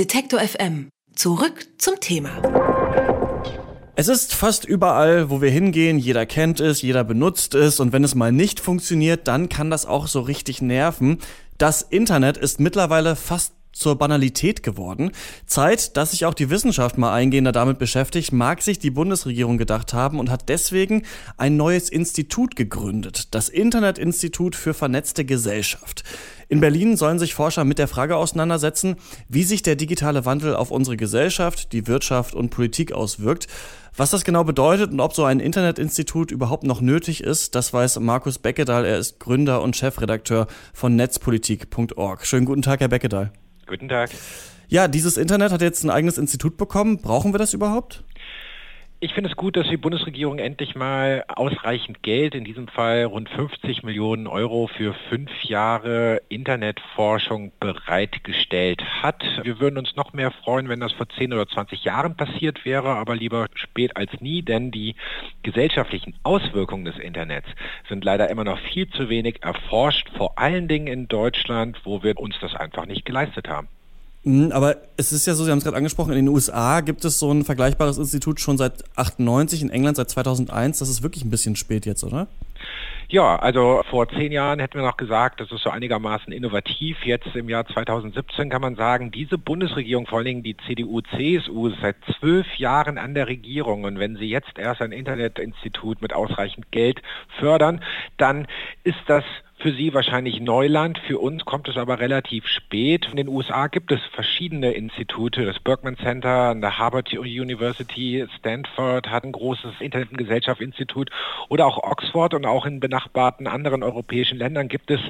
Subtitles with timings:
[0.00, 0.88] Detektor FM.
[1.14, 2.40] Zurück zum Thema.
[3.96, 8.02] Es ist fast überall, wo wir hingehen, jeder kennt es, jeder benutzt es und wenn
[8.02, 11.18] es mal nicht funktioniert, dann kann das auch so richtig nerven.
[11.58, 15.12] Das Internet ist mittlerweile fast zur Banalität geworden.
[15.46, 19.94] Zeit, dass sich auch die Wissenschaft mal eingehender damit beschäftigt, mag sich die Bundesregierung gedacht
[19.94, 21.02] haben und hat deswegen
[21.36, 26.04] ein neues Institut gegründet, das Internetinstitut für vernetzte Gesellschaft.
[26.50, 28.96] In Berlin sollen sich Forscher mit der Frage auseinandersetzen,
[29.28, 33.46] wie sich der digitale Wandel auf unsere Gesellschaft, die Wirtschaft und Politik auswirkt.
[33.96, 38.00] Was das genau bedeutet und ob so ein Internetinstitut überhaupt noch nötig ist, das weiß
[38.00, 38.84] Markus Beckedahl.
[38.84, 42.26] Er ist Gründer und Chefredakteur von netzpolitik.org.
[42.26, 43.32] Schönen guten Tag, Herr Beckedahl.
[43.70, 44.10] Guten Tag.
[44.66, 46.98] Ja, dieses Internet hat jetzt ein eigenes Institut bekommen.
[47.00, 48.02] Brauchen wir das überhaupt?
[49.02, 53.30] Ich finde es gut, dass die Bundesregierung endlich mal ausreichend Geld, in diesem Fall rund
[53.30, 59.24] 50 Millionen Euro für fünf Jahre Internetforschung bereitgestellt hat.
[59.42, 62.90] Wir würden uns noch mehr freuen, wenn das vor 10 oder 20 Jahren passiert wäre,
[62.90, 64.96] aber lieber spät als nie, denn die
[65.42, 67.48] gesellschaftlichen Auswirkungen des Internets
[67.88, 72.18] sind leider immer noch viel zu wenig erforscht, vor allen Dingen in Deutschland, wo wir
[72.18, 73.68] uns das einfach nicht geleistet haben.
[74.22, 77.04] Mhm, aber es ist ja so, Sie haben es gerade angesprochen, in den USA gibt
[77.04, 80.78] es so ein vergleichbares Institut schon seit 98, in England seit 2001.
[80.78, 82.28] Das ist wirklich ein bisschen spät jetzt, oder?
[83.08, 87.04] Ja, also vor zehn Jahren hätten wir noch gesagt, das ist so einigermaßen innovativ.
[87.04, 91.68] Jetzt im Jahr 2017 kann man sagen, diese Bundesregierung, vor allen Dingen die CDU, CSU,
[91.68, 93.82] ist seit zwölf Jahren an der Regierung.
[93.82, 97.02] Und wenn sie jetzt erst ein Internetinstitut mit ausreichend Geld
[97.40, 97.82] fördern,
[98.16, 98.46] dann
[98.84, 99.24] ist das
[99.60, 103.08] für Sie wahrscheinlich Neuland, für uns kommt es aber relativ spät.
[103.10, 109.10] In den USA gibt es verschiedene Institute, das Berkman Center an der Harvard University, Stanford
[109.10, 111.10] hat ein großes Internet- und Gesellschaftsinstitut
[111.48, 115.00] oder auch Oxford und auch in benachbarten anderen europäischen Ländern gibt es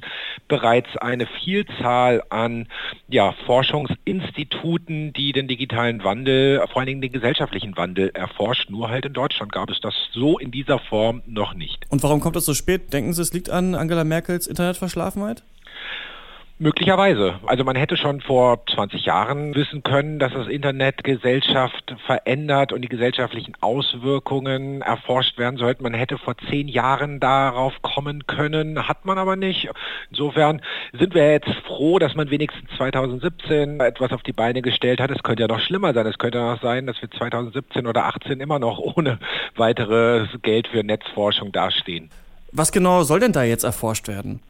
[0.49, 2.67] bereits eine Vielzahl an
[3.09, 8.69] ja, Forschungsinstituten, die den digitalen Wandel, vor allen Dingen den gesellschaftlichen Wandel erforscht.
[8.69, 11.87] Nur halt in Deutschland gab es das so in dieser Form noch nicht.
[11.89, 12.93] Und warum kommt das so spät?
[12.93, 14.40] Denken Sie, es liegt an Angela Merkel?
[14.41, 15.43] Als Internetverschlafenheit?
[16.63, 17.41] Möglicherweise.
[17.47, 22.83] Also man hätte schon vor 20 Jahren wissen können, dass das Internet Gesellschaft verändert und
[22.83, 25.83] die gesellschaftlichen Auswirkungen erforscht werden sollten.
[25.83, 29.71] Man hätte vor zehn Jahren darauf kommen können, hat man aber nicht.
[30.11, 30.61] Insofern
[30.93, 35.11] sind wir jetzt froh, dass man wenigstens 2017 etwas auf die Beine gestellt hat.
[35.11, 36.07] Es könnte ja noch schlimmer sein.
[36.07, 39.19] Es könnte noch sein, dass wir 2017 oder 2018 immer noch ohne
[39.57, 42.11] weiteres Geld für Netzforschung dastehen.
[42.53, 44.41] Was genau soll denn da jetzt erforscht werden?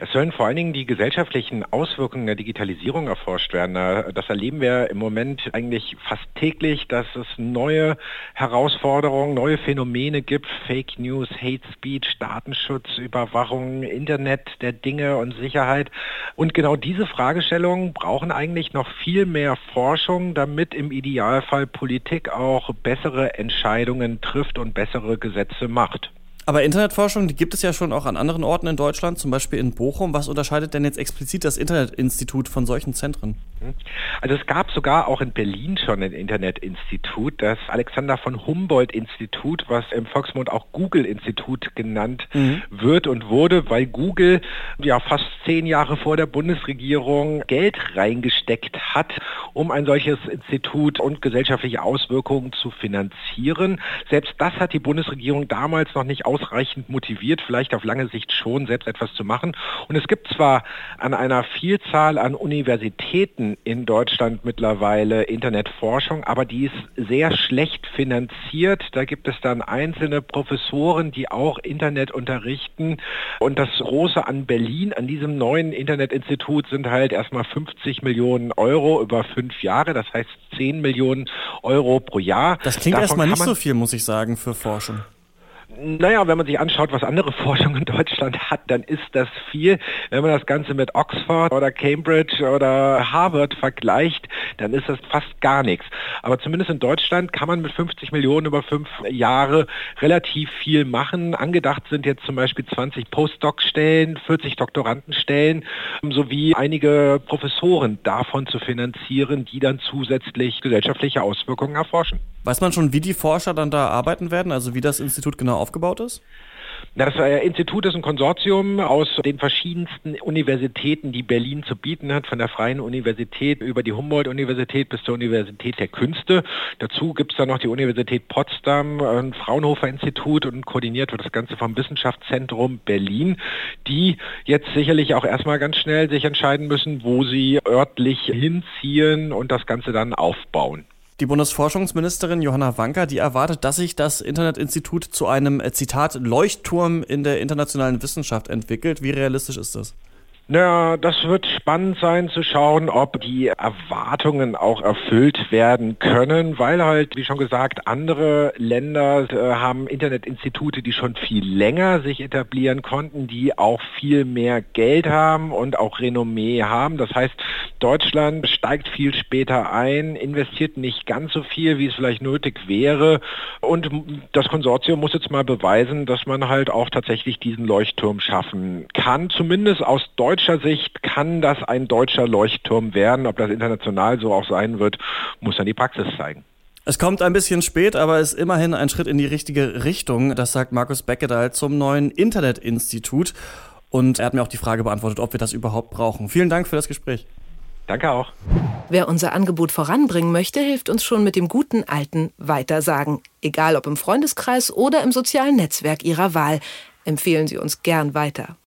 [0.00, 3.74] Es sollen vor allen Dingen die gesellschaftlichen Auswirkungen der Digitalisierung erforscht werden.
[3.74, 7.96] Das erleben wir im Moment eigentlich fast täglich, dass es neue
[8.34, 10.46] Herausforderungen, neue Phänomene gibt.
[10.68, 15.90] Fake News, Hate Speech, Datenschutz, Überwachung, Internet der Dinge und Sicherheit.
[16.36, 22.72] Und genau diese Fragestellungen brauchen eigentlich noch viel mehr Forschung, damit im Idealfall Politik auch
[22.72, 26.12] bessere Entscheidungen trifft und bessere Gesetze macht.
[26.48, 29.58] Aber Internetforschung, die gibt es ja schon auch an anderen Orten in Deutschland, zum Beispiel
[29.58, 30.14] in Bochum.
[30.14, 33.34] Was unterscheidet denn jetzt explizit das Internetinstitut von solchen Zentren?
[33.60, 33.74] Hm.
[34.20, 39.64] Also es gab sogar auch in Berlin schon ein Internetinstitut, das Alexander von Humboldt Institut,
[39.68, 42.62] was im Volksmund auch Google Institut genannt mhm.
[42.70, 44.40] wird und wurde, weil Google
[44.78, 49.12] ja fast zehn Jahre vor der Bundesregierung Geld reingesteckt hat,
[49.52, 53.80] um ein solches Institut und gesellschaftliche Auswirkungen zu finanzieren.
[54.10, 58.32] Selbst das hat die Bundesregierung damals noch nicht aus ausreichend motiviert, vielleicht auf lange Sicht
[58.32, 59.56] schon selbst etwas zu machen.
[59.88, 60.64] Und es gibt zwar
[60.98, 68.82] an einer Vielzahl an Universitäten in Deutschland mittlerweile Internetforschung, aber die ist sehr schlecht finanziert.
[68.92, 72.98] Da gibt es dann einzelne Professoren, die auch Internet unterrichten.
[73.40, 79.00] Und das Große an Berlin, an diesem neuen Internetinstitut sind halt erstmal 50 Millionen Euro
[79.00, 81.28] über fünf Jahre, das heißt 10 Millionen
[81.62, 82.58] Euro pro Jahr.
[82.62, 85.00] Das klingt Davon erstmal nicht so viel, muss ich sagen, für Forschung.
[85.80, 89.78] Naja, wenn man sich anschaut, was andere Forschung in Deutschland hat, dann ist das viel.
[90.10, 94.28] Wenn man das Ganze mit Oxford oder Cambridge oder Harvard vergleicht,
[94.58, 95.86] dann ist das fast gar nichts.
[96.22, 99.66] Aber zumindest in Deutschland kann man mit 50 Millionen über fünf Jahre
[100.00, 101.34] relativ viel machen.
[101.34, 105.64] Angedacht sind jetzt zum Beispiel 20 Postdoc-Stellen, 40 Doktorandenstellen
[106.10, 112.20] sowie einige Professoren davon zu finanzieren, die dann zusätzlich gesellschaftliche Auswirkungen erforschen.
[112.44, 115.56] Weiß man schon, wie die Forscher dann da arbeiten werden, also wie das Institut genau
[115.56, 116.22] aufgebaut ist?
[116.94, 122.38] Das Institut ist ein Konsortium aus den verschiedensten Universitäten, die Berlin zu bieten hat, von
[122.38, 126.42] der Freien Universität über die Humboldt-Universität bis zur Universität der Künste.
[126.80, 131.56] Dazu gibt es dann noch die Universität Potsdam, ein Fraunhofer-Institut und koordiniert wird das Ganze
[131.56, 133.36] vom Wissenschaftszentrum Berlin,
[133.86, 139.52] die jetzt sicherlich auch erstmal ganz schnell sich entscheiden müssen, wo sie örtlich hinziehen und
[139.52, 140.84] das Ganze dann aufbauen.
[141.20, 147.02] Die Bundesforschungsministerin Johanna Wanka, die erwartet, dass sich das Internetinstitut zu einem, äh, Zitat, Leuchtturm
[147.02, 149.02] in der internationalen Wissenschaft entwickelt.
[149.02, 149.94] Wie realistisch ist das?
[150.50, 156.82] Naja, das wird spannend sein zu schauen, ob die Erwartungen auch erfüllt werden können, weil
[156.82, 162.80] halt, wie schon gesagt, andere Länder äh, haben Internetinstitute, die schon viel länger sich etablieren
[162.80, 166.96] konnten, die auch viel mehr Geld haben und auch Renommee haben.
[166.96, 167.34] Das heißt,
[167.78, 173.20] Deutschland steigt viel später ein, investiert nicht ganz so viel, wie es vielleicht nötig wäre.
[173.60, 173.90] Und
[174.32, 179.28] das Konsortium muss jetzt mal beweisen, dass man halt auch tatsächlich diesen Leuchtturm schaffen kann,
[179.28, 183.26] zumindest aus Deutschland deutscher Sicht kann das ein deutscher Leuchtturm werden.
[183.26, 184.96] Ob das international so auch sein wird,
[185.40, 186.44] muss dann die Praxis zeigen.
[186.84, 190.36] Es kommt ein bisschen spät, aber ist immerhin ein Schritt in die richtige Richtung.
[190.36, 193.34] Das sagt Markus Beckedahl zum neuen Internetinstitut.
[193.90, 196.28] Und er hat mir auch die Frage beantwortet, ob wir das überhaupt brauchen.
[196.28, 197.26] Vielen Dank für das Gespräch.
[197.88, 198.32] Danke auch.
[198.90, 203.20] Wer unser Angebot voranbringen möchte, hilft uns schon mit dem guten alten Weitersagen.
[203.42, 206.60] Egal ob im Freundeskreis oder im sozialen Netzwerk Ihrer Wahl.
[207.04, 208.56] Empfehlen Sie uns gern weiter.